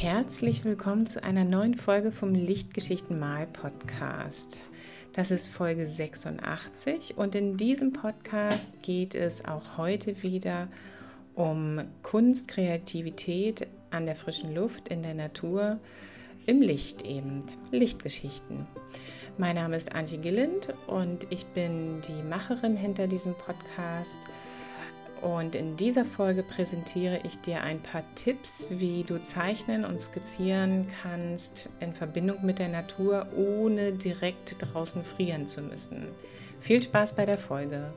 Herzlich 0.00 0.64
willkommen 0.64 1.06
zu 1.06 1.24
einer 1.24 1.42
neuen 1.42 1.74
Folge 1.74 2.12
vom 2.12 2.32
Lichtgeschichten 2.32 3.18
Mal 3.18 3.48
Podcast. 3.48 4.60
Das 5.12 5.32
ist 5.32 5.48
Folge 5.48 5.88
86 5.88 7.18
und 7.18 7.34
in 7.34 7.56
diesem 7.56 7.92
Podcast 7.92 8.80
geht 8.80 9.16
es 9.16 9.44
auch 9.44 9.76
heute 9.76 10.22
wieder 10.22 10.68
um 11.34 11.80
Kunst, 12.04 12.46
Kreativität 12.46 13.66
an 13.90 14.06
der 14.06 14.14
frischen 14.14 14.54
Luft, 14.54 14.86
in 14.86 15.02
der 15.02 15.14
Natur, 15.14 15.80
im 16.46 16.62
Licht 16.62 17.02
eben, 17.02 17.42
Lichtgeschichten. 17.72 18.68
Mein 19.36 19.56
Name 19.56 19.76
ist 19.76 19.96
Antje 19.96 20.18
Gilland 20.18 20.74
und 20.86 21.26
ich 21.30 21.44
bin 21.46 22.02
die 22.02 22.22
Macherin 22.22 22.76
hinter 22.76 23.08
diesem 23.08 23.34
Podcast 23.34 24.20
und 25.22 25.54
in 25.54 25.76
dieser 25.76 26.04
Folge 26.04 26.42
präsentiere 26.42 27.20
ich 27.24 27.38
dir 27.40 27.62
ein 27.62 27.80
paar 27.80 28.02
Tipps, 28.14 28.66
wie 28.70 29.04
du 29.04 29.20
zeichnen 29.20 29.84
und 29.84 30.00
skizzieren 30.00 30.86
kannst 31.02 31.68
in 31.80 31.92
Verbindung 31.92 32.44
mit 32.44 32.58
der 32.58 32.68
Natur, 32.68 33.26
ohne 33.36 33.92
direkt 33.92 34.56
draußen 34.60 35.04
frieren 35.04 35.46
zu 35.46 35.62
müssen. 35.62 36.08
Viel 36.60 36.82
Spaß 36.82 37.14
bei 37.14 37.26
der 37.26 37.38
Folge. 37.38 37.92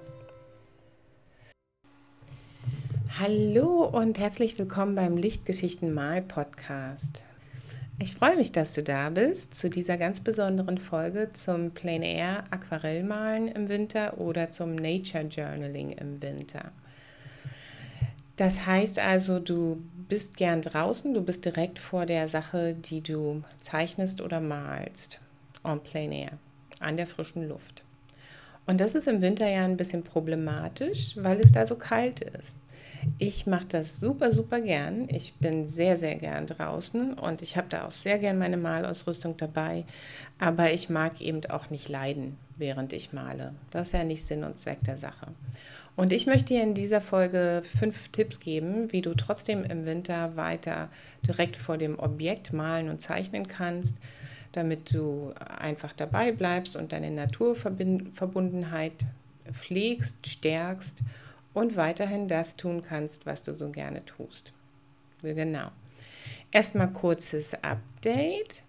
Hallo 3.20 3.86
und 3.86 4.18
herzlich 4.18 4.58
willkommen 4.58 4.96
beim 4.96 5.18
Lichtgeschichten 5.18 5.94
Mal 5.94 6.22
Podcast. 6.22 7.24
Ich 8.00 8.16
freue 8.16 8.36
mich, 8.36 8.52
dass 8.52 8.74
du 8.74 8.82
da 8.82 9.12
bist 9.12 9.56
zu 9.56 9.70
dieser 9.70 9.98
ganz 9.98 10.22
besonderen 10.22 10.80
Folge 10.80 11.30
zum 11.32 11.72
Plein 11.72 12.02
Air 12.02 12.46
Aquarellmalen 12.50 13.48
im 13.48 13.70
Winter 13.70 14.18
oder 14.20 14.50
zum 14.50 14.74
Nature 14.74 15.26
Journaling 15.26 15.92
im 15.92 16.20
Winter. 16.20 16.72
Das 18.42 18.66
heißt 18.66 18.98
also, 18.98 19.38
du 19.38 19.84
bist 20.10 20.36
gern 20.36 20.64
draußen, 20.64 21.14
du 21.14 21.22
bist 21.22 21.46
direkt 21.46 21.78
vor 21.78 22.08
der 22.08 22.28
Sache, 22.28 22.74
die 22.74 23.02
du 23.02 23.44
zeichnest 23.60 24.20
oder 24.20 24.40
malst, 24.40 25.20
en 25.64 25.80
plein 25.80 26.12
air, 26.12 26.40
an 26.80 26.98
der 26.98 27.06
frischen 27.06 27.48
Luft. 27.48 27.84
Und 28.66 28.82
das 28.82 28.96
ist 28.96 29.08
im 29.08 29.22
Winter 29.22 29.48
ja 29.48 29.64
ein 29.64 29.78
bisschen 29.78 30.02
problematisch, 30.02 31.16
weil 31.18 31.40
es 31.40 31.52
da 31.52 31.68
so 31.68 31.76
kalt 31.76 32.22
ist. 32.22 32.60
Ich 33.18 33.48
mache 33.48 33.66
das 33.66 34.00
super, 34.00 34.32
super 34.32 34.62
gern. 34.62 35.08
Ich 35.10 35.36
bin 35.36 35.68
sehr, 35.68 35.98
sehr 35.98 36.16
gern 36.16 36.48
draußen 36.48 37.14
und 37.14 37.42
ich 37.42 37.58
habe 37.58 37.68
da 37.70 37.86
auch 37.86 37.92
sehr 37.92 38.20
gern 38.20 38.38
meine 38.38 38.58
Malausrüstung 38.58 39.38
dabei. 39.38 39.86
Aber 40.40 40.72
ich 40.72 40.90
mag 40.90 41.22
eben 41.22 41.44
auch 41.50 41.70
nicht 41.70 41.90
leiden, 41.90 42.38
während 42.58 42.94
ich 42.94 43.14
male. 43.14 43.54
Das 43.72 43.88
ist 43.88 43.94
ja 43.94 44.04
nicht 44.04 44.26
Sinn 44.26 44.44
und 44.44 44.60
Zweck 44.60 44.84
der 44.84 44.98
Sache. 44.98 45.28
Und 45.96 46.14
ich 46.14 46.26
möchte 46.26 46.54
dir 46.54 46.64
in 46.64 46.74
dieser 46.74 47.02
Folge 47.02 47.64
fünf 47.78 48.10
Tipps 48.10 48.40
geben, 48.40 48.92
wie 48.92 49.02
du 49.02 49.14
trotzdem 49.14 49.64
im 49.64 49.86
Winter 49.86 50.36
weiter 50.36 50.90
direkt 51.28 51.56
vor 51.56 51.78
dem 51.78 52.00
Objekt 52.00 52.54
malen 52.54 52.90
und 52.90 53.02
zeichnen 53.02 53.48
kannst, 53.48 53.98
damit 54.52 54.94
du 54.94 55.34
einfach 55.60 55.94
dabei 55.94 56.32
bleibst 56.32 56.76
und 56.76 56.92
deine 56.92 57.12
Naturverbundenheit 57.12 58.94
pflegst, 59.52 60.28
stärkst 60.28 61.04
und 61.54 61.76
weiterhin 61.76 62.28
das 62.28 62.56
tun 62.56 62.82
kannst, 62.82 63.26
was 63.26 63.44
du 63.44 63.54
so 63.54 63.70
gerne 63.70 64.06
tust. 64.06 64.54
Genau. 65.22 65.70
Erstmal 66.52 66.92
kurzes 66.92 67.54
Update. 67.64 68.64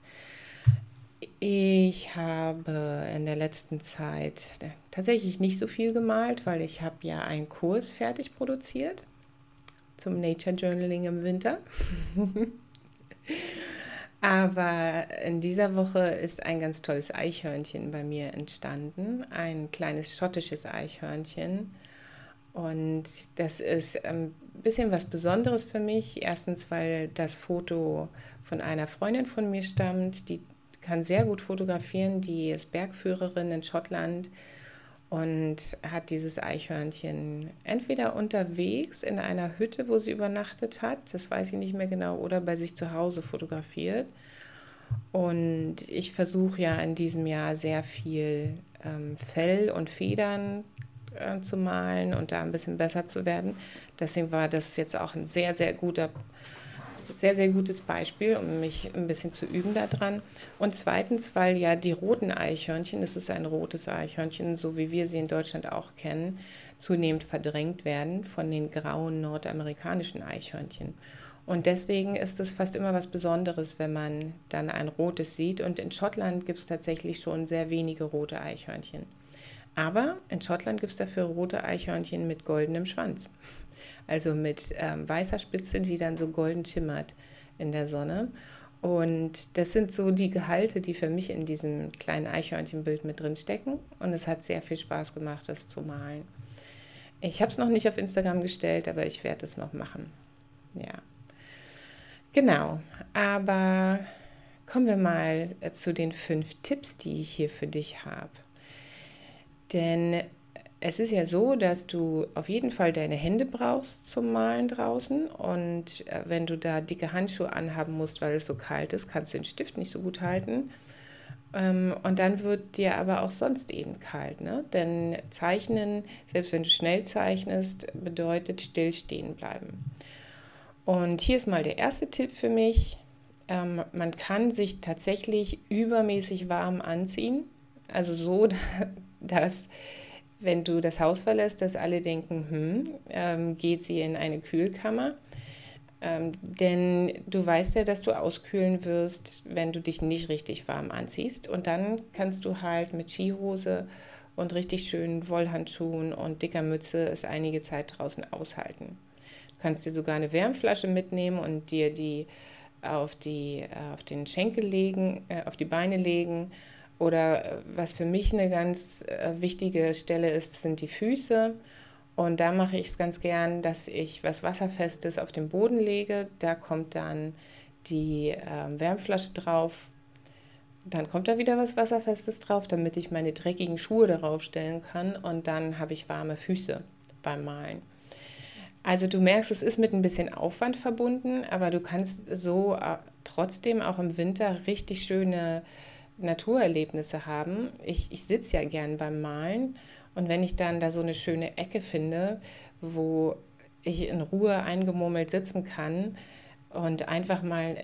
Ich 1.41 2.15
habe 2.15 3.07
in 3.15 3.27
der 3.27 3.37
letzten 3.37 3.81
Zeit 3.81 4.53
tatsächlich 4.91 5.41
nicht 5.41 5.59
so 5.59 5.67
viel 5.67 5.93
gemalt, 5.93 6.47
weil 6.47 6.61
ich 6.61 6.83
habe 6.83 6.97
ja 7.03 7.23
einen 7.23 7.49
Kurs 7.49 7.91
fertig 7.91 8.35
produziert 8.35 9.05
zum 9.97 10.21
Nature 10.21 10.55
Journaling 10.55 11.05
im 11.05 11.23
Winter. 11.23 11.59
Aber 14.21 15.07
in 15.25 15.41
dieser 15.41 15.75
Woche 15.75 15.99
ist 15.99 16.45
ein 16.45 16.61
ganz 16.61 16.81
tolles 16.81 17.13
Eichhörnchen 17.13 17.91
bei 17.91 18.05
mir 18.05 18.35
entstanden, 18.35 19.25
ein 19.31 19.71
kleines 19.73 20.17
schottisches 20.17 20.65
Eichhörnchen. 20.65 21.75
Und 22.53 23.05
das 23.37 23.61
ist 23.61 24.05
ein 24.05 24.35
bisschen 24.63 24.91
was 24.91 25.07
Besonderes 25.07 25.65
für 25.65 25.81
mich. 25.81 26.23
Erstens, 26.23 26.71
weil 26.71 27.09
das 27.09 27.35
Foto 27.35 28.09
von 28.45 28.61
einer 28.61 28.87
Freundin 28.87 29.27
von 29.27 29.51
mir 29.51 29.63
stammt, 29.63 30.29
die 30.29 30.43
kann 30.83 31.05
sehr 31.05 31.25
gut 31.25 31.41
fotografieren, 31.41 32.21
die 32.21 32.51
ist 32.51 32.73
Bergführerin 32.73 33.53
in 33.53 33.63
Schottland 33.63 34.29
und 35.09 35.57
hat 35.89 36.11
dieses 36.11 36.43
Eichhörnchen 36.43 37.51
entweder 37.65 38.17
unterwegs 38.17 39.03
in 39.03 39.19
einer 39.19 39.59
Hütte, 39.59 39.89
wo 39.89 39.99
sie 39.99 40.11
übernachtet 40.11 40.83
hat, 40.83 40.99
das 41.13 41.31
weiß 41.31 41.49
ich 41.49 41.59
nicht 41.59 41.75
mehr 41.75 41.87
genau, 41.87 42.17
oder 42.17 42.41
bei 42.41 42.57
sich 42.57 42.75
zu 42.75 42.93
Hause 42.93 43.23
fotografiert. 43.23 44.07
Und 45.13 45.83
ich 45.89 46.13
versuche 46.13 46.63
ja 46.63 46.77
in 46.81 46.95
diesem 46.95 47.27
Jahr 47.27 47.57
sehr 47.57 47.83
viel 47.83 48.55
ähm, 48.85 49.17
Fell 49.35 49.71
und 49.71 49.91
Federn 49.91 50.65
äh, 51.19 51.41
zu 51.41 51.57
malen 51.57 52.15
und 52.15 52.33
da 52.33 52.43
ein 52.43 52.53
bisschen 52.53 52.77
besser 52.77 53.07
zu 53.07 53.25
werden. 53.25 53.57
Deswegen 53.99 54.33
war 54.33 54.49
das 54.49 54.77
jetzt 54.77 54.97
auch 54.97 55.15
ein 55.15 55.27
sehr, 55.27 55.55
sehr 55.55 55.73
guter 55.73 56.11
sehr, 57.17 57.35
sehr 57.35 57.49
gutes 57.49 57.81
Beispiel, 57.81 58.37
um 58.37 58.61
mich 58.61 58.91
ein 58.95 59.07
bisschen 59.07 59.33
zu 59.33 59.47
üben 59.47 59.75
daran. 59.75 60.23
Und 60.59 60.75
zweitens, 60.75 61.35
weil 61.35 61.57
ja 61.57 61.77
die 61.77 61.93
roten 61.93 62.31
Eichhörnchen, 62.31 63.01
das 63.01 63.17
ist 63.17 63.31
ein 63.31 63.47
rotes 63.47 63.89
Eichhörnchen, 63.89 64.57
so 64.57 64.77
wie 64.77 64.91
wir 64.91 65.09
sie 65.09 65.19
in 65.19 65.29
Deutschland 65.29 65.71
auch 65.71 65.95
kennen, 65.97 66.39
zunehmend 66.79 67.25
verdrängt 67.25 67.85
werden 67.85 68.25
von 68.25 68.51
den 68.51 68.71
grauen 68.71 69.21
nordamerikanischen 69.21 70.23
Eichhörnchen. 70.23 70.95
Und 71.45 71.67
deswegen 71.67 72.15
ist 72.15 72.39
es 72.39 72.53
fast 72.53 72.77
immer 72.77 72.93
was 72.93 73.09
Besonderes, 73.09 73.79
wenn 73.79 73.93
man 73.93 74.33
dann 74.49 74.71
ein 74.71 74.89
rotes 74.89 75.35
sieht. 75.35 75.61
Und 75.61 75.79
in 75.79 75.91
Schottland 75.91 76.47
gibt 76.47 76.61
es 76.61 76.67
tatsächlich 76.67 77.21
schon 77.21 77.49
sehr 77.49 77.69
wenige 77.69 78.05
rote 78.05 78.41
Eichhörnchen. 78.41 79.07
Aber 79.75 80.19
in 80.29 80.41
Schottland 80.41 80.81
gibt 80.81 80.93
es 80.93 80.97
dafür 80.97 81.25
rote 81.25 81.65
Eichhörnchen 81.65 82.27
mit 82.27 82.45
goldenem 82.45 82.85
Schwanz 82.85 83.31
also 84.07 84.35
mit 84.35 84.75
ähm, 84.77 85.09
weißer 85.09 85.39
Spitze, 85.39 85.81
die 85.81 85.97
dann 85.97 86.17
so 86.17 86.29
golden 86.29 86.65
schimmert 86.65 87.15
in 87.59 87.73
der 87.73 87.87
Sonne. 87.87 88.29
Und 88.81 89.57
das 89.57 89.73
sind 89.73 89.93
so 89.93 90.11
die 90.11 90.31
Gehalte, 90.31 90.81
die 90.81 90.95
für 90.95 91.09
mich 91.09 91.31
in 91.31 91.47
diesem 91.47 91.93
kleinen 91.93 92.27
Eichhörnchenbild 92.27 93.05
mit 93.05 93.21
drin 93.21 93.37
stecken. 93.37 93.79
Und 94.01 94.13
es 94.13 94.27
hat 94.27 94.43
sehr 94.43 94.61
viel 94.61 94.77
Spaß 94.77 95.15
gemacht, 95.15 95.49
das 95.49 95.69
zu 95.69 95.83
malen. 95.83 96.27
Ich 97.21 97.41
habe 97.41 97.53
es 97.53 97.59
noch 97.59 97.69
nicht 97.69 97.89
auf 97.89 97.97
Instagram 97.97 98.41
gestellt, 98.43 98.89
aber 98.89 99.07
ich 99.07 99.23
werde 99.23 99.47
es 99.47 99.57
noch 99.57 99.73
machen. 99.73 100.13
Ja. 100.75 101.01
Genau. 102.33 102.81
Aber 103.13 104.01
kommen 104.67 104.87
wir 104.87 104.97
mal 104.97 105.55
äh, 105.61 105.71
zu 105.71 105.95
den 105.95 106.11
fünf 106.11 106.55
Tipps, 106.63 106.97
die 106.97 107.21
ich 107.21 107.31
hier 107.31 107.51
für 107.51 107.69
dich 107.69 108.05
habe. 108.05 108.31
Denn 109.73 110.23
es 110.85 110.99
ist 110.99 111.13
ja 111.13 111.27
so, 111.27 111.55
dass 111.55 111.87
du 111.87 112.27
auf 112.35 112.49
jeden 112.49 112.73
Fall 112.73 112.93
deine 112.93 113.15
Hände 113.15 113.45
brauchst 113.45 114.11
zum 114.11 114.33
Malen 114.33 114.67
draußen. 114.67 115.29
Und 115.29 116.07
äh, 116.09 116.23
wenn 116.25 116.47
du 116.47 116.59
da 116.59 116.81
dicke 116.81 117.13
Handschuhe 117.13 117.53
anhaben 117.53 117.93
musst, 117.93 118.21
weil 118.21 118.35
es 118.35 118.47
so 118.47 118.57
kalt 118.57 118.93
ist, 118.93 119.09
kannst 119.09 119.33
du 119.33 119.39
den 119.39 119.45
Stift 119.45 119.79
nicht 119.79 119.91
so 119.91 120.01
gut 120.01 120.21
halten. 120.21 120.71
Ähm, 121.55 121.95
und 122.03 122.19
dann 122.19 122.43
wird 122.43 122.77
dir 122.77 122.97
aber 122.97 123.23
auch 123.23 123.31
sonst 123.31 123.71
eben 123.71 124.01
kalt. 124.01 124.41
Ne? 124.41 124.65
Denn 124.73 125.19
Zeichnen, 125.31 126.05
selbst 126.33 126.53
wenn 126.53 126.65
du 126.65 126.69
schnell 126.69 127.05
zeichnest, 127.05 127.87
bedeutet 127.95 128.61
stillstehen 128.61 129.37
bleiben. 129.37 129.85
Und 130.85 131.21
hier 131.21 131.37
ist 131.37 131.47
mal 131.47 131.63
der 131.63 131.79
erste 131.79 132.11
Tipp 132.11 132.33
für 132.33 132.49
mich. 132.49 132.99
Ähm, 133.47 133.85
man 133.93 134.17
kann 134.17 134.51
sich 134.51 134.81
tatsächlich 134.81 135.61
übermäßig 135.69 136.49
warm 136.49 136.81
anziehen. 136.81 137.45
Also 137.87 138.15
so, 138.15 138.49
dass 139.23 139.65
wenn 140.43 140.65
du 140.65 140.81
das 140.81 140.99
Haus 140.99 141.21
verlässt, 141.21 141.63
dass 141.63 141.77
alle 141.77 142.01
denken, 142.01 142.47
hm, 142.51 142.95
ähm, 143.11 143.59
geht 143.59 143.85
sie 143.85 144.01
in 144.01 144.17
eine 144.17 144.41
Kühlkammer. 144.41 145.15
Ähm, 146.01 146.33
denn 146.43 147.23
du 147.29 147.47
weißt 147.47 147.77
ja, 147.77 147.85
dass 147.85 148.03
du 148.03 148.11
auskühlen 148.11 148.85
wirst, 148.85 149.45
wenn 149.45 149.73
du 149.73 149.81
dich 149.81 150.03
nicht 150.03 150.29
richtig 150.29 150.67
warm 150.67 150.91
anziehst. 150.91 151.49
Und 151.49 151.69
dann 151.69 152.01
kannst 152.13 152.45
du 152.45 152.61
halt 152.61 152.93
mit 152.93 153.09
Skihose 153.09 153.87
und 154.35 154.53
richtig 154.53 154.91
schönen 154.91 155.29
Wollhandschuhen 155.29 156.13
und 156.13 156.43
dicker 156.43 156.63
Mütze 156.63 157.09
es 157.09 157.25
einige 157.25 157.63
Zeit 157.63 157.95
draußen 157.97 158.33
aushalten. 158.33 158.99
Du 159.49 159.55
kannst 159.63 159.87
dir 159.87 159.93
sogar 159.93 160.17
eine 160.17 160.33
Wärmflasche 160.33 160.89
mitnehmen 160.89 161.39
und 161.39 161.71
dir 161.71 161.95
die 161.95 162.27
auf, 162.81 163.15
die, 163.15 163.61
äh, 163.61 163.95
auf 163.95 164.03
den 164.03 164.27
Schenkel 164.27 164.65
legen, 164.67 165.25
äh, 165.29 165.45
auf 165.45 165.57
die 165.57 165.67
Beine 165.67 165.99
legen 165.99 166.51
oder 167.03 167.45
äh, 167.45 167.57
was 167.75 167.93
für 167.93 168.05
mich 168.05 168.33
eine 168.33 168.49
ganz 168.49 169.03
äh, 169.03 169.33
wichtige 169.41 169.93
Stelle 169.95 170.31
ist, 170.31 170.57
sind 170.57 170.81
die 170.81 170.89
Füße. 170.89 171.55
Und 172.15 172.39
da 172.39 172.53
mache 172.53 172.77
ich 172.77 172.89
es 172.89 172.99
ganz 172.99 173.21
gern, 173.21 173.63
dass 173.63 173.89
ich 173.89 174.23
was 174.23 174.43
Wasserfestes 174.43 175.19
auf 175.19 175.33
den 175.33 175.49
Boden 175.49 175.81
lege. 175.81 176.29
Da 176.39 176.55
kommt 176.55 176.95
dann 176.95 177.35
die 177.87 178.31
äh, 178.31 178.39
Wärmflasche 178.69 179.33
drauf. 179.33 179.89
Dann 180.85 181.11
kommt 181.11 181.27
da 181.27 181.39
wieder 181.39 181.59
was 181.59 181.77
Wasserfestes 181.77 182.41
drauf, 182.41 182.69
damit 182.69 182.97
ich 182.97 183.11
meine 183.11 183.33
dreckigen 183.33 183.79
Schuhe 183.79 184.07
darauf 184.07 184.43
stellen 184.43 184.83
kann. 184.83 185.17
Und 185.17 185.47
dann 185.49 185.79
habe 185.79 185.95
ich 185.95 186.09
warme 186.09 186.37
Füße 186.37 186.83
beim 187.23 187.45
Malen. 187.45 187.83
Also 188.85 189.07
du 189.07 189.21
merkst, 189.21 189.51
es 189.51 189.63
ist 189.63 189.79
mit 189.79 189.93
ein 189.93 190.03
bisschen 190.03 190.33
Aufwand 190.33 190.77
verbunden, 190.77 191.45
aber 191.51 191.71
du 191.71 191.81
kannst 191.81 192.25
so 192.37 192.75
äh, 192.75 192.99
trotzdem 193.25 193.81
auch 193.81 193.99
im 193.99 194.17
Winter 194.17 194.67
richtig 194.67 195.03
schöne 195.03 195.63
Naturerlebnisse 196.19 197.27
haben. 197.27 197.69
Ich, 197.85 198.11
ich 198.11 198.25
sitze 198.25 198.57
ja 198.57 198.65
gern 198.65 198.97
beim 198.97 199.21
Malen 199.21 199.77
und 200.15 200.29
wenn 200.29 200.43
ich 200.43 200.57
dann 200.57 200.81
da 200.81 200.93
so 200.93 201.01
eine 201.01 201.15
schöne 201.15 201.57
Ecke 201.57 201.81
finde, 201.81 202.41
wo 202.81 203.37
ich 203.83 204.09
in 204.09 204.21
Ruhe 204.21 204.63
eingemurmelt 204.63 205.31
sitzen 205.31 205.65
kann 205.65 206.17
und 206.71 207.09
einfach 207.09 207.43
mal 207.43 207.77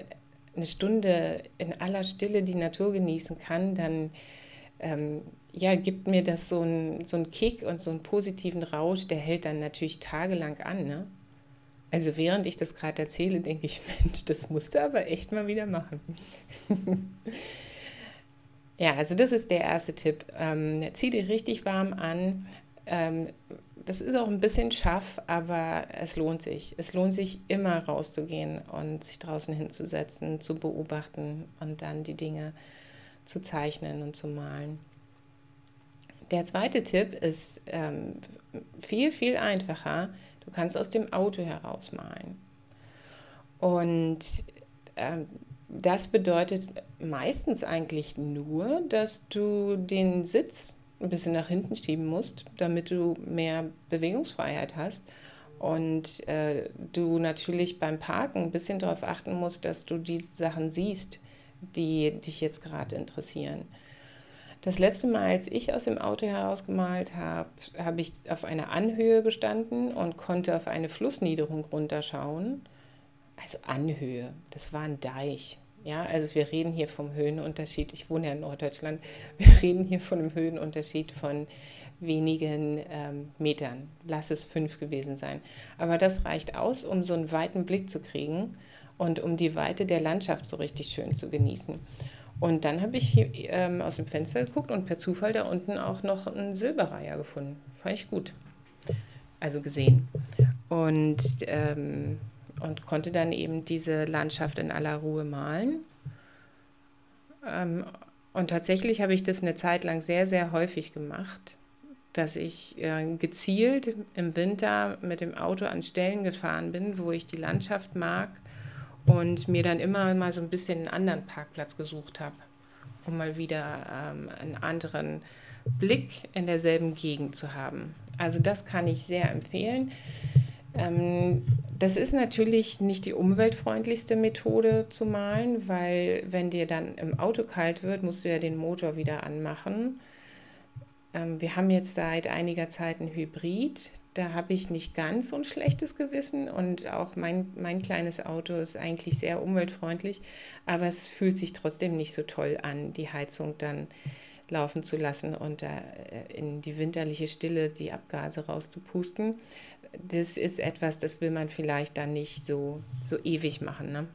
eine 0.55 0.67
Stunde 0.67 1.43
in 1.59 1.81
aller 1.81 2.05
Stille 2.05 2.43
die 2.43 2.55
Natur 2.55 2.93
genießen 2.93 3.39
kann, 3.39 3.75
dann 3.75 4.11
ähm, 4.81 5.23
ja, 5.53 5.75
gibt 5.75 6.07
mir 6.07 6.23
das 6.23 6.49
so 6.49 6.61
einen 6.61 7.07
so 7.07 7.23
Kick 7.25 7.63
und 7.63 7.83
so 7.83 7.91
einen 7.91 8.03
positiven 8.03 8.63
Rausch, 8.63 9.07
der 9.07 9.19
hält 9.19 9.45
dann 9.45 9.61
natürlich 9.61 10.01
tagelang 10.01 10.59
an. 10.61 10.85
Ne? 10.85 11.07
Also 11.91 12.17
während 12.17 12.47
ich 12.47 12.57
das 12.57 12.75
gerade 12.75 13.03
erzähle, 13.03 13.41
denke 13.41 13.67
ich, 13.67 13.81
Mensch, 14.05 14.25
das 14.25 14.51
musst 14.51 14.75
du 14.75 14.83
aber 14.83 15.07
echt 15.07 15.33
mal 15.33 15.47
wieder 15.47 15.67
machen. 15.67 16.01
ja, 18.79 18.95
also 18.95 19.15
das 19.15 19.33
ist 19.33 19.51
der 19.51 19.61
erste 19.61 19.93
Tipp. 19.93 20.25
Ähm, 20.37 20.89
zieh 20.95 21.11
dich 21.11 21.29
richtig 21.29 21.65
warm 21.65 21.93
an. 21.93 22.47
Ähm, 22.87 23.29
das 23.85 24.01
ist 24.01 24.15
auch 24.17 24.29
ein 24.29 24.41
bisschen 24.41 24.71
schaff, 24.71 25.21
aber 25.27 25.87
es 26.01 26.17
lohnt 26.17 26.43
sich. 26.43 26.75
Es 26.77 26.95
lohnt 26.95 27.13
sich 27.13 27.41
immer 27.49 27.85
rauszugehen 27.85 28.61
und 28.71 29.03
sich 29.03 29.19
draußen 29.19 29.55
hinzusetzen, 29.55 30.41
zu 30.41 30.55
beobachten 30.55 31.47
und 31.59 31.83
dann 31.83 32.05
die 32.05 32.15
Dinge 32.15 32.53
zu 33.25 33.41
zeichnen 33.41 34.03
und 34.03 34.15
zu 34.15 34.29
malen. 34.29 34.79
Der 36.31 36.45
zweite 36.45 36.85
Tipp 36.85 37.15
ist 37.15 37.61
ähm, 37.67 38.15
viel, 38.81 39.11
viel 39.11 39.39
einfacher. 39.39 40.11
Du 40.45 40.51
kannst 40.51 40.77
aus 40.77 40.91
dem 40.91 41.13
Auto 41.13 41.43
heraus 41.43 41.93
malen. 41.93 42.39
Und 43.59 44.21
ähm, 44.97 45.27
das 45.69 46.09
bedeutet 46.09 46.69
meistens 46.99 47.63
eigentlich 47.63 48.17
nur, 48.17 48.83
dass 48.89 49.27
du 49.29 49.77
den 49.77 50.25
Sitz 50.25 50.75
ein 51.01 51.11
bisschen 51.11 51.33
nach 51.33 51.49
hinten 51.49 51.77
schieben 51.77 52.07
musst, 52.07 52.45
damit 52.57 52.91
du 52.91 53.17
mehr 53.25 53.67
Bewegungsfreiheit 53.91 54.77
hast. 54.77 55.05
Und 55.59 56.27
äh, 56.29 56.71
du 56.93 57.19
natürlich 57.19 57.79
beim 57.79 57.99
Parken 57.99 58.45
ein 58.45 58.51
bisschen 58.51 58.79
darauf 58.79 59.03
achten 59.03 59.35
musst, 59.35 59.65
dass 59.65 59.85
du 59.85 59.99
die 59.99 60.21
Sachen 60.21 60.71
siehst, 60.71 61.19
die 61.61 62.13
dich 62.21 62.41
jetzt 62.41 62.63
gerade 62.63 62.95
interessieren. 62.97 63.67
Das 64.63 64.79
letzte 64.79 65.07
Mal, 65.07 65.31
als 65.31 65.47
ich 65.47 65.73
aus 65.73 65.85
dem 65.85 65.99
Auto 65.99 66.27
heraus 66.27 66.65
gemalt 66.65 67.15
habe, 67.15 67.51
habe 67.77 68.01
ich 68.01 68.13
auf 68.29 68.45
einer 68.45 68.71
Anhöhe 68.71 69.23
gestanden 69.23 69.93
und 69.95 70.17
konnte 70.17 70.57
auf 70.57 70.67
eine 70.67 70.89
Flussniederung 70.89 71.65
runterschauen. 71.65 72.63
Also 73.41 73.59
Anhöhe, 73.67 74.33
das 74.51 74.73
war 74.73 74.83
ein 74.83 75.01
Deich. 75.01 75.59
Ja, 75.85 76.03
also 76.03 76.35
wir 76.35 76.51
reden 76.51 76.73
hier 76.73 76.89
vom 76.89 77.15
Höhenunterschied. 77.15 77.93
Ich 77.93 78.11
wohne 78.11 78.27
ja 78.27 78.33
in 78.33 78.41
Norddeutschland. 78.41 79.01
Wir 79.39 79.63
reden 79.63 79.85
hier 79.85 80.01
von 80.01 80.19
einem 80.19 80.35
Höhenunterschied 80.35 81.13
von 81.13 81.47
wenigen 82.01 82.81
ähm, 82.91 83.31
Metern. 83.39 83.89
Lass 84.07 84.31
es 84.31 84.45
fünf 84.45 84.79
gewesen 84.79 85.17
sein. 85.17 85.41
Aber 85.79 85.99
das 85.99 86.25
reicht 86.25 86.55
aus, 86.57 86.85
um 86.85 87.03
so 87.03 87.15
einen 87.15 87.33
weiten 87.33 87.65
Blick 87.65 87.91
zu 87.91 88.01
kriegen 88.01 88.53
und 88.99 89.21
um 89.21 89.37
die 89.37 89.55
Weite 89.55 89.87
der 89.87 90.01
Landschaft 90.01 90.49
so 90.49 90.57
richtig 90.57 90.89
schön 90.89 91.15
zu 91.15 91.31
genießen. 91.31 91.79
Und 92.41 92.65
dann 92.65 92.81
habe 92.83 92.97
ich 92.97 93.09
hier, 93.09 93.31
ähm, 93.35 93.83
aus 93.83 93.97
dem 93.97 94.07
Fenster 94.07 94.45
geguckt 94.45 94.71
und 94.71 94.87
per 94.87 94.99
Zufall 94.99 95.33
da 95.33 95.43
unten 95.43 95.77
auch 95.77 96.03
noch 96.03 96.27
einen 96.27 96.55
Silberreiher 96.55 97.17
gefunden. 97.17 97.57
Fand 97.75 97.95
ich 97.95 98.11
gut. 98.11 98.33
Also 99.41 99.61
gesehen. 99.61 100.09
Und, 100.69 101.23
ähm, 101.47 102.19
und 102.61 102.87
konnte 102.87 103.11
dann 103.11 103.33
eben 103.33 103.65
diese 103.65 104.05
Landschaft 104.05 104.59
in 104.59 104.71
aller 104.71 104.97
Ruhe 104.97 105.25
malen. 105.25 105.81
Ähm, 107.47 107.85
und 108.33 108.51
tatsächlich 108.51 109.01
habe 109.01 109.15
ich 109.15 109.23
das 109.23 109.43
eine 109.43 109.55
Zeit 109.55 109.85
lang 109.85 110.01
sehr, 110.01 110.27
sehr 110.27 110.53
häufig 110.53 110.93
gemacht, 110.93 111.57
dass 112.13 112.37
ich 112.37 112.77
äh, 112.83 113.17
gezielt 113.17 113.95
im 114.15 114.37
Winter 114.37 114.99
mit 115.01 115.21
dem 115.21 115.35
Auto 115.35 115.65
an 115.65 115.83
Stellen 115.83 116.25
gefahren 116.25 116.73
bin, 116.73 116.99
wo 116.99 117.13
ich 117.13 117.27
die 117.27 117.37
Landschaft 117.37 117.97
mag 117.97 118.31
und 119.07 119.49
mir 119.49 119.63
dann 119.63 119.81
immer 119.81 120.15
mal 120.15 120.33
so 120.33 120.41
ein 120.41 120.51
bisschen 120.51 120.79
einen 120.79 120.89
anderen 120.89 121.27
Parkplatz 121.27 121.77
gesucht 121.77 122.21
habe, 122.21 122.37
um 123.07 123.17
mal 123.17 123.37
wieder 123.37 123.87
ähm, 123.91 124.29
einen 124.41 124.57
anderen 124.57 125.23
Blick 125.79 126.29
in 126.33 126.47
derselben 126.47 126.95
Gegend 126.95 127.37
zu 127.37 127.55
haben. 127.55 127.95
Also 128.19 128.39
das 128.39 128.65
kann 128.65 128.87
ich 128.89 129.05
sehr 129.05 129.31
empfehlen. 129.31 129.93
Ähm, 130.75 131.45
das 131.79 131.97
ist 131.97 132.13
natürlich 132.13 132.81
nicht 132.81 133.05
die 133.05 133.13
umweltfreundlichste 133.13 134.17
Methode 134.17 134.87
zu 134.89 135.07
malen, 135.07 135.69
weil 135.69 136.25
wenn 136.27 136.51
dir 136.51 136.67
dann 136.67 136.97
im 136.97 137.19
Auto 137.19 137.45
kalt 137.45 137.83
wird, 137.83 138.03
musst 138.03 138.25
du 138.25 138.29
ja 138.29 138.39
den 138.39 138.57
Motor 138.57 138.97
wieder 138.97 139.23
anmachen. 139.23 140.01
Ähm, 141.15 141.41
wir 141.41 141.55
haben 141.55 141.71
jetzt 141.71 141.95
seit 141.95 142.27
einiger 142.27 142.69
Zeit 142.69 143.01
ein 143.01 143.15
Hybrid. 143.15 143.91
Da 144.15 144.33
habe 144.33 144.55
ich 144.55 144.71
nicht 144.71 144.97
ganz 144.97 145.29
so 145.29 145.37
ein 145.37 145.45
schlechtes 145.45 145.95
Gewissen 145.95 146.49
und 146.49 146.93
auch 146.93 147.15
mein, 147.15 147.53
mein 147.55 147.81
kleines 147.81 148.25
Auto 148.25 148.55
ist 148.55 148.77
eigentlich 148.77 149.19
sehr 149.19 149.41
umweltfreundlich, 149.41 150.23
aber 150.67 150.87
es 150.87 151.07
fühlt 151.07 151.39
sich 151.39 151.53
trotzdem 151.53 151.97
nicht 151.97 152.13
so 152.13 152.23
toll 152.23 152.59
an, 152.61 152.93
die 152.93 153.09
Heizung 153.09 153.55
dann 153.59 153.87
laufen 154.51 154.83
zu 154.83 154.97
lassen 154.97 155.35
und 155.35 155.63
da 155.63 155.69
äh, 155.69 156.33
in 156.33 156.61
die 156.63 156.79
winterliche 156.79 157.29
Stille 157.29 157.69
die 157.69 157.93
Abgase 157.93 158.47
rauszupusten. 158.47 159.35
Das 160.03 160.37
ist 160.37 160.61
etwas, 160.61 160.99
das 160.99 161.21
will 161.21 161.31
man 161.31 161.49
vielleicht 161.49 161.97
dann 161.97 162.13
nicht 162.13 162.45
so, 162.45 162.83
so 163.07 163.19
ewig 163.25 163.61
machen. 163.61 163.93
Ne? 163.93 164.07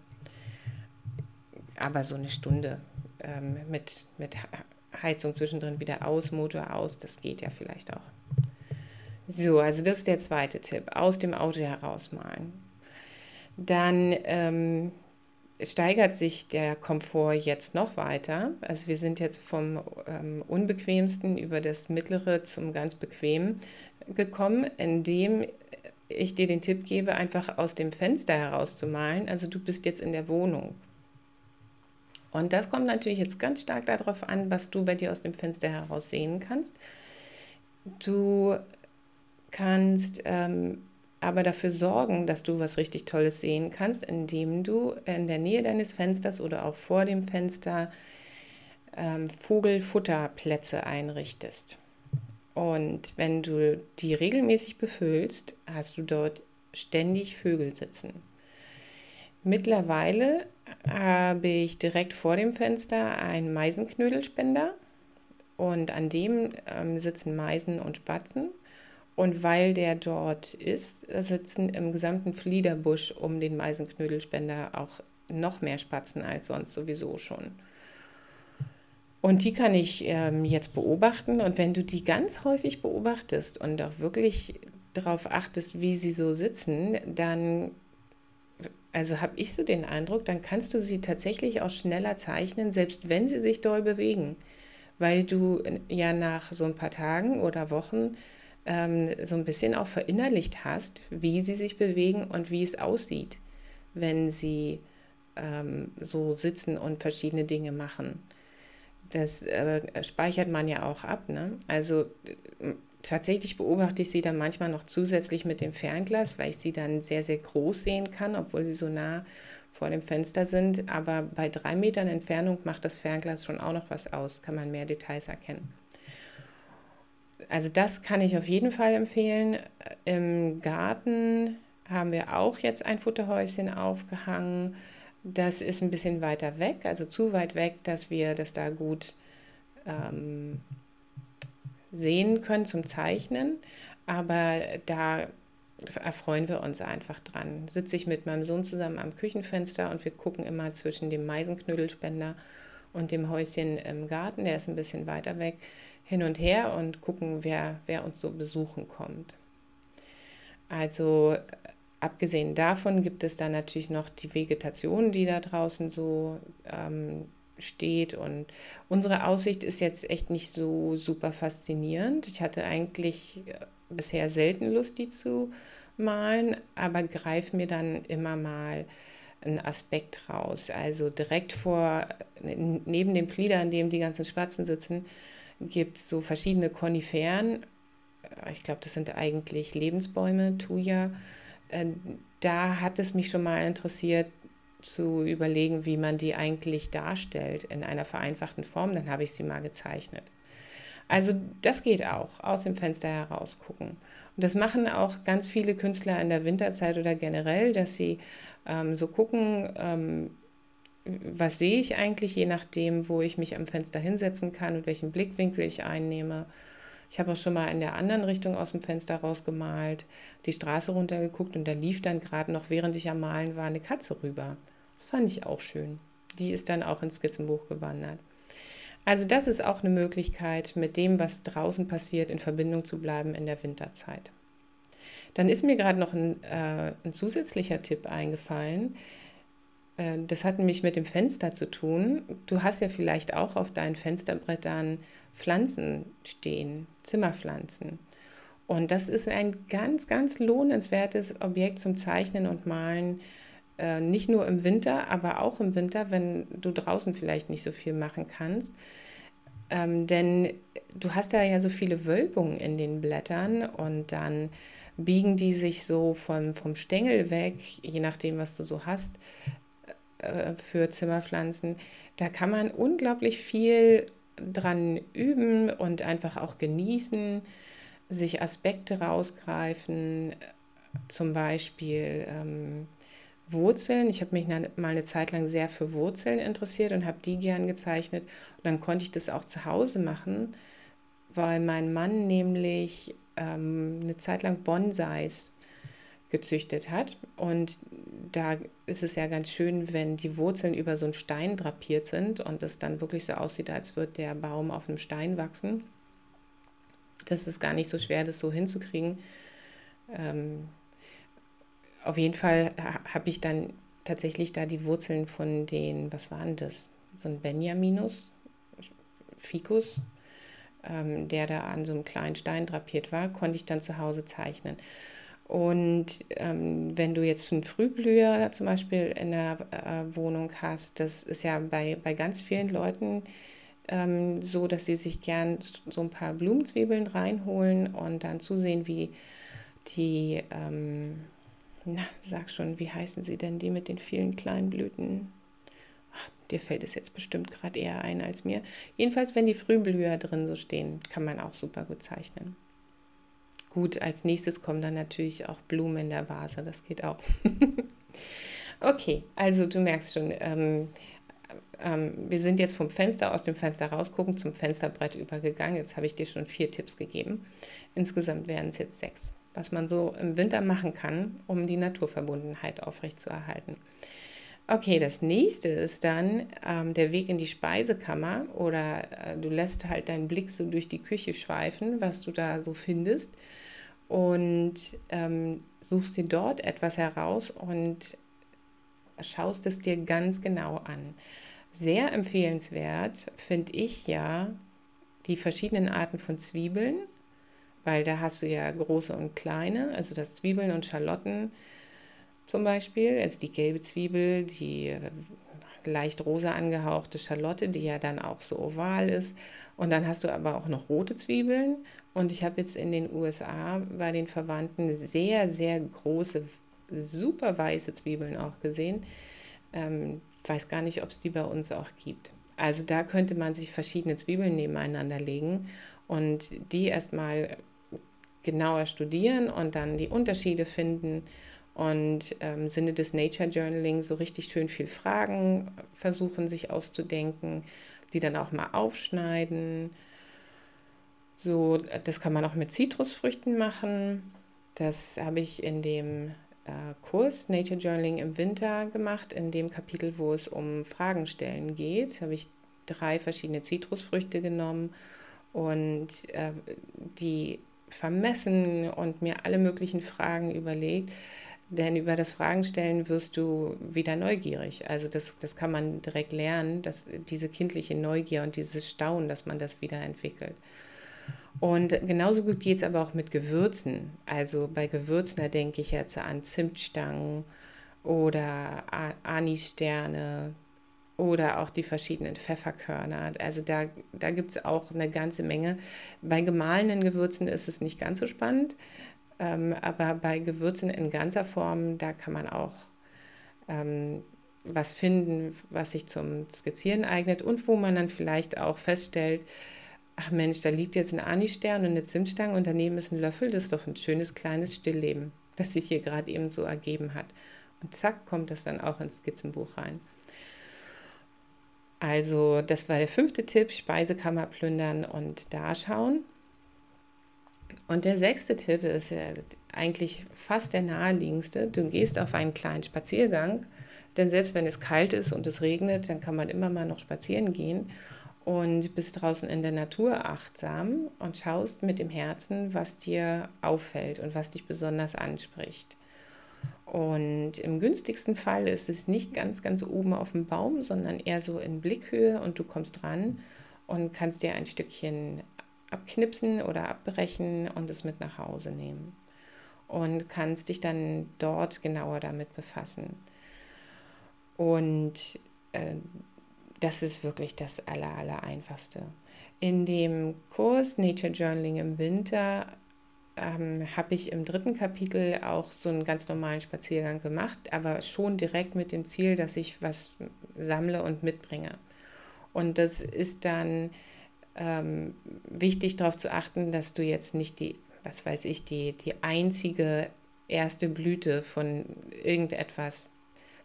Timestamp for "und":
32.31-32.51, 52.53-53.13, 65.57-65.91, 67.79-67.97, 69.15-69.43, 79.21-79.45, 81.39-81.57, 83.57-83.81, 102.25-102.49, 106.77-107.01, 149.91-150.03, 152.93-153.11, 156.23-156.39, 156.73-157.01, 168.13-168.47, 204.35-204.43, 214.75-214.85, 221.55-221.67, 248.67-248.91, 252.47-252.65, 263.65-264.11, 275.69-276.01, 286.91-287.05, 288.57-288.65, 297.37-297.77, 302.41-302.63, 325.53-326.25, 337.93-338.23, 384.07-384.75, 387.49-388.17, 399.15-399.35, 400.71-400.85, 409.77-409.89, 412.13-412.31, 426.07-426.49, 429.49-429.75, 431.73-432.33, 455.53-456.29, 458.89-459.21, 468.43-468.55, 471.59-471.89, 497.41-497.67, 501.81-501.91, 502.55-502.65, 507.81-507.93, 515.03-515.53, 517.87-518.05, 525.33-525.47, 528.45-528.93, 531.19-531.37, 534.19-534.35, 536.85-537.57, 542.41-542.59, 543.87-544.13, 547.69-547.89, 549.87-550.27, 554.57-555.39, 571.03-571.23, 572.51-572.77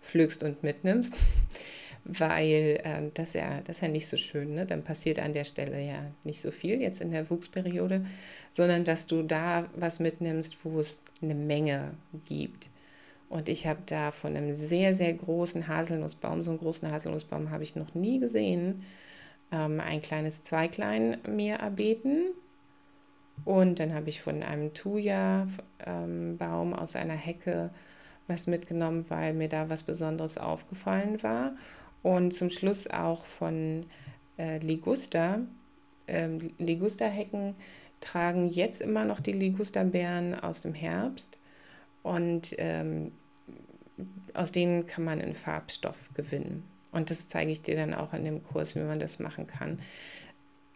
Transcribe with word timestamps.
pflückst 0.02 0.42
und 0.42 0.62
mitnimmst, 0.62 1.14
weil 2.04 2.80
äh, 2.82 3.10
das, 3.14 3.34
ja, 3.34 3.60
das 3.62 3.80
ja 3.80 3.88
nicht 3.88 4.06
so 4.06 4.16
schön. 4.16 4.54
Ne? 4.54 4.64
Dann 4.66 4.82
passiert 4.82 5.18
an 5.18 5.32
der 5.32 5.44
Stelle 5.44 5.80
ja 5.80 6.10
nicht 6.24 6.40
so 6.40 6.50
viel 6.50 6.80
jetzt 6.80 7.00
in 7.00 7.10
der 7.10 7.28
Wuchsperiode, 7.28 8.06
sondern 8.52 8.84
dass 8.84 9.06
du 9.06 9.22
da 9.22 9.68
was 9.74 10.00
mitnimmst, 10.00 10.64
wo 10.64 10.80
es 10.80 11.02
eine 11.20 11.34
Menge 11.34 11.92
gibt. 12.24 12.70
Und 13.28 13.50
ich 13.50 13.66
habe 13.66 13.80
da 13.84 14.10
von 14.10 14.34
einem 14.34 14.56
sehr, 14.56 14.94
sehr 14.94 15.12
großen 15.12 15.68
Haselnussbaum, 15.68 16.40
so 16.40 16.50
einen 16.50 16.60
großen 16.60 16.90
Haselnussbaum 16.90 17.50
habe 17.50 17.62
ich 17.62 17.76
noch 17.76 17.94
nie 17.94 18.18
gesehen, 18.18 18.84
ähm, 19.52 19.80
ein 19.80 20.02
kleines 20.02 20.42
Zweiglein 20.42 21.18
mir 21.28 21.56
erbeten. 21.56 22.32
Und 23.44 23.78
dann 23.78 23.94
habe 23.94 24.08
ich 24.08 24.20
von 24.20 24.42
einem 24.42 24.74
Thuja-Baum 24.74 26.74
aus 26.74 26.96
einer 26.96 27.14
Hecke 27.14 27.70
was 28.26 28.46
mitgenommen, 28.46 29.06
weil 29.08 29.32
mir 29.32 29.48
da 29.48 29.70
was 29.70 29.82
Besonderes 29.82 30.38
aufgefallen 30.38 31.22
war. 31.22 31.52
Und 32.02 32.32
zum 32.32 32.50
Schluss 32.50 32.86
auch 32.86 33.24
von 33.24 33.86
äh, 34.38 34.58
Ligusta. 34.58 35.40
Ähm, 36.06 36.52
Ligusta-Hecken 36.58 37.54
tragen 38.00 38.48
jetzt 38.48 38.80
immer 38.80 39.04
noch 39.04 39.20
die 39.20 39.32
Ligusta-Beeren 39.32 40.38
aus 40.38 40.62
dem 40.62 40.74
Herbst. 40.74 41.38
Und 42.02 42.54
ähm, 42.58 43.12
aus 44.34 44.52
denen 44.52 44.86
kann 44.86 45.04
man 45.04 45.20
einen 45.20 45.34
Farbstoff 45.34 46.10
gewinnen. 46.14 46.62
Und 46.92 47.10
das 47.10 47.28
zeige 47.28 47.50
ich 47.50 47.62
dir 47.62 47.76
dann 47.76 47.94
auch 47.94 48.14
in 48.14 48.24
dem 48.24 48.42
Kurs, 48.42 48.74
wie 48.74 48.80
man 48.80 48.98
das 48.98 49.18
machen 49.18 49.46
kann. 49.46 49.78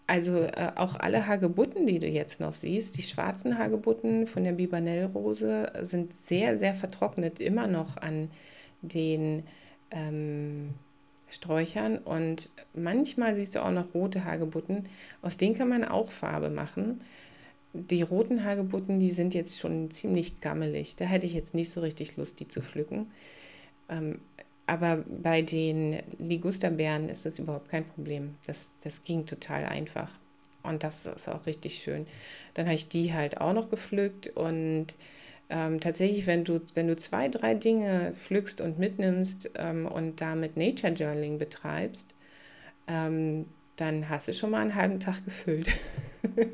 Also 0.07 0.41
äh, 0.41 0.73
auch 0.75 0.97
alle 0.97 1.27
Hagebutten, 1.27 1.87
die 1.87 1.99
du 1.99 2.07
jetzt 2.07 2.41
noch 2.41 2.53
siehst, 2.53 2.97
die 2.99 3.03
schwarzen 3.03 3.57
Hagebutten 3.57 4.27
von 4.27 4.45
der 4.45 4.53
Bibernellrose 4.53 5.73
sind 5.83 6.13
sehr, 6.15 6.59
sehr 6.59 6.75
vertrocknet, 6.75 7.39
immer 7.39 7.67
noch 7.67 7.97
an 7.97 8.31
den 8.83 9.45
ähm, 9.91 10.75
Sträuchern 11.31 11.99
und 11.99 12.51
manchmal 12.75 13.37
siehst 13.37 13.55
du 13.55 13.65
auch 13.65 13.71
noch 13.71 13.95
rote 13.95 14.25
Hagebutten. 14.25 14.87
Aus 15.23 15.39
denen 15.39 15.57
kann 15.57 15.69
man 15.69 15.85
auch 15.85 16.11
Farbe 16.11 16.51
machen. 16.51 17.01
Die 17.73 18.03
roten 18.03 18.45
Hagebutten, 18.45 19.01
die 19.01 19.13
sind 19.13 19.33
jetzt 19.33 19.59
schon 19.59 19.91
ziemlich 19.91 20.41
gammelig. 20.43 20.95
Da 20.97 21.07
hätte 21.07 21.25
ich 21.25 21.33
jetzt 21.33 21.55
nicht 21.55 21.71
so 21.71 21.81
richtig 21.81 22.17
Lust, 22.19 22.39
die 22.41 22.49
zu 22.49 22.61
pflücken. 22.61 23.11
Ähm, 23.89 24.19
aber 24.73 25.05
bei 25.07 25.43
den 25.43 25.99
Ligusterbeeren 26.19 27.11
ist 27.11 27.27
das 27.27 27.39
überhaupt 27.39 27.69
kein 27.69 27.85
Problem. 27.85 28.37
Das, 28.47 28.71
das 28.83 29.05
ging 29.05 29.27
total 29.27 29.67
einfach. 29.67 30.11
Und 30.63 30.83
das 30.83 31.05
ist 31.05 31.29
auch 31.29 31.45
richtig 31.45 31.75
schön. 31.75 32.07
Dann 32.55 32.65
habe 32.65 32.77
ich 32.77 32.89
die 32.89 33.13
halt 33.13 33.39
auch 33.39 33.53
noch 33.53 33.69
gepflückt 33.69 34.29
und 34.29 34.87
ähm, 35.51 35.79
tatsächlich, 35.79 36.27
wenn 36.27 36.45
du, 36.45 36.63
wenn 36.73 36.89
du 36.89 36.97
zwei, 36.97 37.29
drei 37.29 37.53
Dinge 37.53 38.15
pflückst 38.25 38.63
und 38.63 38.79
mitnimmst 38.79 39.51
ähm, 39.57 39.85
und 39.85 40.23
damit 40.23 40.57
Nature 40.57 40.95
Journaling 40.95 41.37
betreibst, 41.37 42.15
ähm, 42.89 43.45
dann 43.77 44.09
hast 44.09 44.29
du 44.29 44.33
schon 44.33 44.53
mal 44.53 44.63
einen 44.63 44.75
halben 44.75 45.01
Tag 45.01 45.23
gefüllt. 45.27 45.69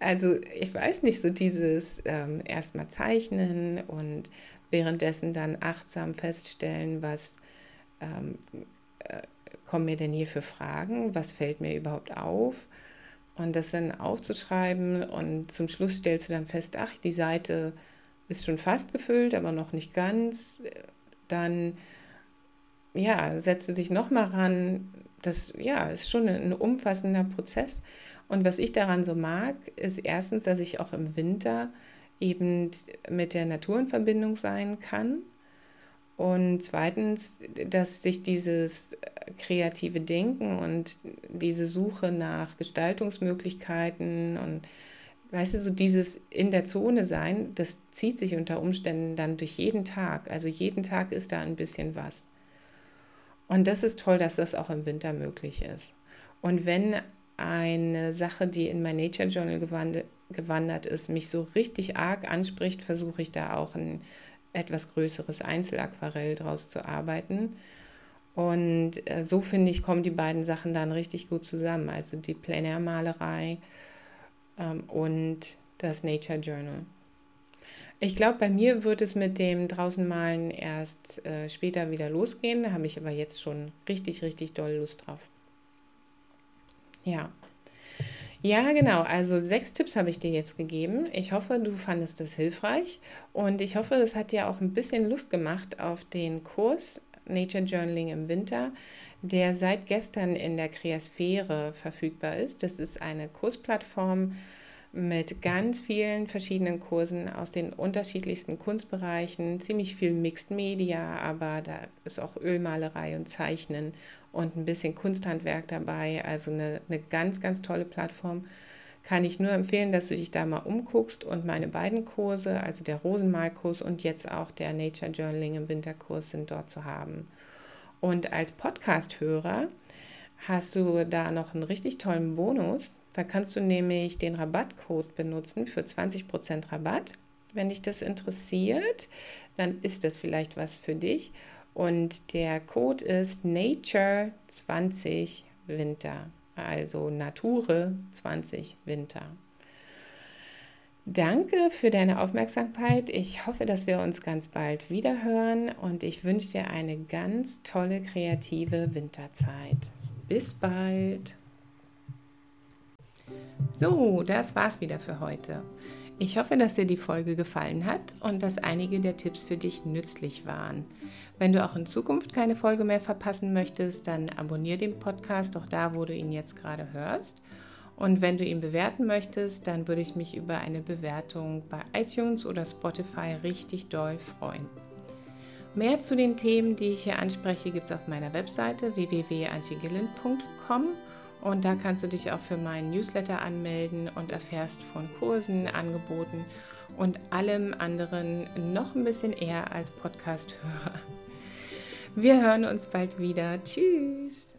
also 0.00 0.34
ich 0.58 0.74
weiß 0.74 1.04
nicht, 1.04 1.22
so 1.22 1.30
dieses 1.30 2.02
ähm, 2.06 2.42
erstmal 2.44 2.88
zeichnen 2.88 3.84
und 3.86 4.28
währenddessen 4.74 5.32
dann 5.32 5.58
achtsam 5.60 6.14
feststellen, 6.14 7.00
was 7.00 7.34
ähm, 8.00 8.40
äh, 8.98 9.22
kommen 9.68 9.84
mir 9.84 9.96
denn 9.96 10.12
hier 10.12 10.26
für 10.26 10.42
Fragen, 10.42 11.14
was 11.14 11.30
fällt 11.30 11.60
mir 11.60 11.76
überhaupt 11.76 12.16
auf 12.16 12.56
und 13.36 13.54
das 13.54 13.70
dann 13.70 13.92
aufzuschreiben 13.92 15.04
und 15.04 15.52
zum 15.52 15.68
Schluss 15.68 15.98
stellst 15.98 16.28
du 16.28 16.32
dann 16.32 16.48
fest, 16.48 16.76
ach, 16.76 16.90
die 17.04 17.12
Seite 17.12 17.72
ist 18.28 18.44
schon 18.44 18.58
fast 18.58 18.92
gefüllt, 18.92 19.32
aber 19.32 19.52
noch 19.52 19.72
nicht 19.72 19.94
ganz. 19.94 20.60
Dann 21.28 21.78
ja, 22.94 23.40
setzt 23.40 23.68
du 23.68 23.74
dich 23.74 23.90
nochmal 23.90 24.24
ran. 24.24 24.92
Das 25.22 25.54
ja, 25.56 25.88
ist 25.88 26.10
schon 26.10 26.28
ein 26.28 26.52
umfassender 26.52 27.22
Prozess. 27.22 27.80
Und 28.26 28.44
was 28.44 28.58
ich 28.58 28.72
daran 28.72 29.04
so 29.04 29.14
mag, 29.14 29.54
ist 29.76 29.98
erstens, 29.98 30.44
dass 30.44 30.58
ich 30.58 30.80
auch 30.80 30.92
im 30.92 31.14
Winter 31.16 31.70
eben 32.20 32.70
mit 33.10 33.34
der 33.34 33.46
Natur 33.46 33.80
in 33.80 33.88
Verbindung 33.88 34.36
sein 34.36 34.80
kann. 34.80 35.18
Und 36.16 36.62
zweitens, 36.62 37.40
dass 37.68 38.02
sich 38.02 38.22
dieses 38.22 38.90
kreative 39.38 40.00
Denken 40.00 40.58
und 40.58 40.96
diese 41.28 41.66
Suche 41.66 42.12
nach 42.12 42.56
Gestaltungsmöglichkeiten 42.56 44.38
und 44.38 44.62
weißt 45.32 45.54
du, 45.54 45.60
so 45.60 45.70
dieses 45.70 46.20
in 46.30 46.52
der 46.52 46.64
Zone 46.64 47.06
sein, 47.06 47.52
das 47.56 47.78
zieht 47.90 48.20
sich 48.20 48.36
unter 48.36 48.60
Umständen 48.62 49.16
dann 49.16 49.36
durch 49.36 49.58
jeden 49.58 49.84
Tag. 49.84 50.30
Also 50.30 50.46
jeden 50.46 50.84
Tag 50.84 51.10
ist 51.10 51.32
da 51.32 51.40
ein 51.40 51.56
bisschen 51.56 51.96
was. 51.96 52.24
Und 53.48 53.66
das 53.66 53.82
ist 53.82 53.98
toll, 53.98 54.18
dass 54.18 54.36
das 54.36 54.54
auch 54.54 54.70
im 54.70 54.86
Winter 54.86 55.12
möglich 55.12 55.62
ist. 55.62 55.88
Und 56.40 56.64
wenn 56.64 56.94
eine 57.36 58.14
Sache, 58.14 58.46
die 58.46 58.68
in 58.68 58.82
mein 58.82 58.96
Nature 58.96 59.28
Journal 59.28 59.58
gewandert, 59.58 60.06
gewandert 60.34 60.86
ist, 60.86 61.08
mich 61.08 61.28
so 61.28 61.46
richtig 61.54 61.96
arg 61.96 62.30
anspricht, 62.30 62.82
versuche 62.82 63.22
ich 63.22 63.32
da 63.32 63.56
auch 63.56 63.74
ein 63.74 64.00
etwas 64.52 64.92
größeres 64.94 65.40
Einzelaquarell 65.40 66.34
draus 66.34 66.68
zu 66.70 66.84
arbeiten. 66.84 67.56
Und 68.34 69.08
äh, 69.08 69.24
so 69.24 69.40
finde 69.40 69.70
ich, 69.70 69.82
kommen 69.82 70.02
die 70.02 70.10
beiden 70.10 70.44
Sachen 70.44 70.74
dann 70.74 70.92
richtig 70.92 71.28
gut 71.28 71.44
zusammen. 71.44 71.88
Also 71.88 72.16
die 72.16 72.34
Plenärmalerei 72.34 73.58
ähm, 74.58 74.84
und 74.88 75.56
das 75.78 76.02
Nature 76.02 76.38
Journal. 76.38 76.84
Ich 78.00 78.16
glaube, 78.16 78.38
bei 78.38 78.50
mir 78.50 78.84
wird 78.84 79.00
es 79.00 79.14
mit 79.14 79.38
dem 79.38 79.68
draußen 79.68 80.06
malen 80.06 80.50
erst 80.50 81.24
äh, 81.24 81.48
später 81.48 81.90
wieder 81.90 82.10
losgehen. 82.10 82.64
Da 82.64 82.72
habe 82.72 82.86
ich 82.86 82.98
aber 82.98 83.10
jetzt 83.10 83.40
schon 83.40 83.72
richtig, 83.88 84.22
richtig 84.22 84.52
doll 84.52 84.72
Lust 84.72 85.06
drauf. 85.06 85.20
Ja. 87.04 87.30
Ja, 88.46 88.72
genau. 88.74 89.00
Also 89.00 89.40
sechs 89.40 89.72
Tipps 89.72 89.96
habe 89.96 90.10
ich 90.10 90.18
dir 90.18 90.30
jetzt 90.30 90.58
gegeben. 90.58 91.06
Ich 91.12 91.32
hoffe, 91.32 91.58
du 91.58 91.72
fandest 91.72 92.20
das 92.20 92.34
hilfreich 92.34 93.00
und 93.32 93.62
ich 93.62 93.76
hoffe, 93.76 93.94
es 93.94 94.14
hat 94.14 94.32
dir 94.32 94.48
auch 94.48 94.60
ein 94.60 94.74
bisschen 94.74 95.08
Lust 95.08 95.30
gemacht 95.30 95.80
auf 95.80 96.04
den 96.04 96.44
Kurs 96.44 97.00
Nature 97.24 97.64
Journaling 97.64 98.08
im 98.08 98.28
Winter, 98.28 98.72
der 99.22 99.54
seit 99.54 99.86
gestern 99.86 100.36
in 100.36 100.58
der 100.58 100.68
Kreasphäre 100.68 101.72
verfügbar 101.72 102.36
ist. 102.36 102.62
Das 102.62 102.78
ist 102.78 103.00
eine 103.00 103.28
Kursplattform 103.28 104.36
mit 104.94 105.42
ganz 105.42 105.80
vielen 105.80 106.28
verschiedenen 106.28 106.78
Kursen 106.78 107.28
aus 107.28 107.50
den 107.50 107.72
unterschiedlichsten 107.72 108.58
Kunstbereichen, 108.58 109.60
ziemlich 109.60 109.96
viel 109.96 110.12
Mixed 110.12 110.50
Media, 110.50 111.18
aber 111.18 111.62
da 111.62 111.80
ist 112.04 112.20
auch 112.20 112.36
Ölmalerei 112.36 113.16
und 113.16 113.28
Zeichnen 113.28 113.92
und 114.32 114.56
ein 114.56 114.64
bisschen 114.64 114.94
Kunsthandwerk 114.94 115.68
dabei. 115.68 116.24
Also 116.24 116.52
eine, 116.52 116.80
eine 116.88 117.00
ganz, 117.00 117.40
ganz 117.40 117.60
tolle 117.60 117.84
Plattform. 117.84 118.44
Kann 119.02 119.24
ich 119.24 119.40
nur 119.40 119.50
empfehlen, 119.50 119.92
dass 119.92 120.08
du 120.08 120.16
dich 120.16 120.30
da 120.30 120.46
mal 120.46 120.58
umguckst 120.58 121.24
und 121.24 121.44
meine 121.44 121.68
beiden 121.68 122.04
Kurse, 122.04 122.60
also 122.60 122.84
der 122.84 122.96
Rosenmalkurs 122.96 123.82
und 123.82 124.02
jetzt 124.02 124.30
auch 124.30 124.50
der 124.50 124.72
Nature 124.72 125.10
Journaling 125.10 125.56
im 125.56 125.68
Winterkurs 125.68 126.30
sind 126.30 126.50
dort 126.50 126.70
zu 126.70 126.84
haben. 126.84 127.28
Und 128.00 128.32
als 128.32 128.52
Podcast-Hörer 128.52 129.68
hast 130.46 130.76
du 130.76 131.04
da 131.04 131.30
noch 131.30 131.54
einen 131.54 131.64
richtig 131.64 131.98
tollen 131.98 132.36
Bonus. 132.36 132.94
Da 133.14 133.24
kannst 133.24 133.56
du 133.56 133.60
nämlich 133.60 134.18
den 134.18 134.34
Rabattcode 134.34 135.14
benutzen 135.14 135.66
für 135.66 135.80
20% 135.80 136.70
Rabatt. 136.70 137.12
Wenn 137.52 137.68
dich 137.68 137.80
das 137.80 138.02
interessiert, 138.02 139.08
dann 139.56 139.80
ist 139.82 140.04
das 140.04 140.18
vielleicht 140.18 140.56
was 140.56 140.76
für 140.76 140.96
dich. 140.96 141.32
Und 141.74 142.34
der 142.34 142.60
Code 142.60 143.04
ist 143.04 143.44
Nature 143.44 144.32
20 144.48 145.44
Winter, 145.66 146.26
also 146.56 147.10
Nature 147.10 147.94
20 148.12 148.76
Winter. 148.84 149.22
Danke 151.06 151.68
für 151.70 151.90
deine 151.90 152.20
Aufmerksamkeit. 152.20 153.10
Ich 153.10 153.46
hoffe, 153.46 153.66
dass 153.66 153.86
wir 153.86 154.00
uns 154.00 154.22
ganz 154.22 154.48
bald 154.48 154.88
wieder 154.88 155.22
hören 155.22 155.70
und 155.70 156.02
ich 156.02 156.24
wünsche 156.24 156.52
dir 156.52 156.70
eine 156.70 156.96
ganz 156.96 157.62
tolle 157.62 158.00
kreative 158.00 158.94
Winterzeit. 158.94 159.90
Bis 160.28 160.54
bald. 160.54 161.34
So, 163.72 164.22
das 164.22 164.54
war's 164.54 164.80
wieder 164.80 164.98
für 164.98 165.20
heute. 165.20 165.62
Ich 166.18 166.38
hoffe, 166.38 166.56
dass 166.56 166.74
dir 166.74 166.84
die 166.84 166.96
Folge 166.96 167.34
gefallen 167.34 167.84
hat 167.86 168.14
und 168.20 168.42
dass 168.42 168.58
einige 168.58 169.00
der 169.00 169.16
Tipps 169.16 169.42
für 169.42 169.56
dich 169.56 169.84
nützlich 169.84 170.46
waren. 170.46 170.84
Wenn 171.38 171.52
du 171.52 171.64
auch 171.64 171.74
in 171.74 171.86
Zukunft 171.86 172.32
keine 172.32 172.54
Folge 172.54 172.84
mehr 172.84 173.00
verpassen 173.00 173.52
möchtest, 173.52 174.06
dann 174.06 174.28
abonniere 174.30 174.78
den 174.78 174.98
Podcast 175.00 175.56
auch 175.56 175.66
da, 175.66 175.96
wo 175.96 176.04
du 176.04 176.14
ihn 176.14 176.30
jetzt 176.30 176.54
gerade 176.54 176.92
hörst. 176.92 177.42
Und 177.96 178.20
wenn 178.20 178.38
du 178.38 178.44
ihn 178.44 178.60
bewerten 178.60 179.06
möchtest, 179.06 179.66
dann 179.66 179.88
würde 179.88 180.02
ich 180.02 180.14
mich 180.14 180.36
über 180.36 180.58
eine 180.58 180.80
Bewertung 180.80 181.64
bei 181.68 181.80
iTunes 182.00 182.46
oder 182.46 182.64
Spotify 182.64 183.36
richtig 183.42 183.88
doll 183.88 184.18
freuen. 184.18 184.66
Mehr 185.74 186.00
zu 186.00 186.14
den 186.14 186.36
Themen, 186.36 186.76
die 186.76 186.90
ich 186.90 187.02
hier 187.02 187.18
anspreche, 187.18 187.72
gibt 187.72 187.86
es 187.86 187.92
auf 187.92 188.06
meiner 188.06 188.32
Webseite 188.32 188.94
www.antigillen.com 188.94 190.88
und 191.44 191.64
da 191.64 191.74
kannst 191.76 192.02
du 192.02 192.08
dich 192.08 192.32
auch 192.32 192.40
für 192.40 192.56
meinen 192.56 192.90
Newsletter 192.90 193.40
anmelden 193.40 194.10
und 194.14 194.32
erfährst 194.32 194.82
von 194.92 195.08
Kursen, 195.20 195.68
Angeboten 195.68 196.44
und 196.96 197.20
allem 197.30 197.74
anderen 197.78 198.48
noch 198.72 198.94
ein 198.94 199.04
bisschen 199.04 199.32
eher 199.32 199.72
als 199.72 199.90
Podcast-Hörer. 199.90 200.98
Wir 202.16 202.40
hören 202.40 202.64
uns 202.64 202.86
bald 202.86 203.18
wieder. 203.18 203.62
Tschüss! 203.62 204.53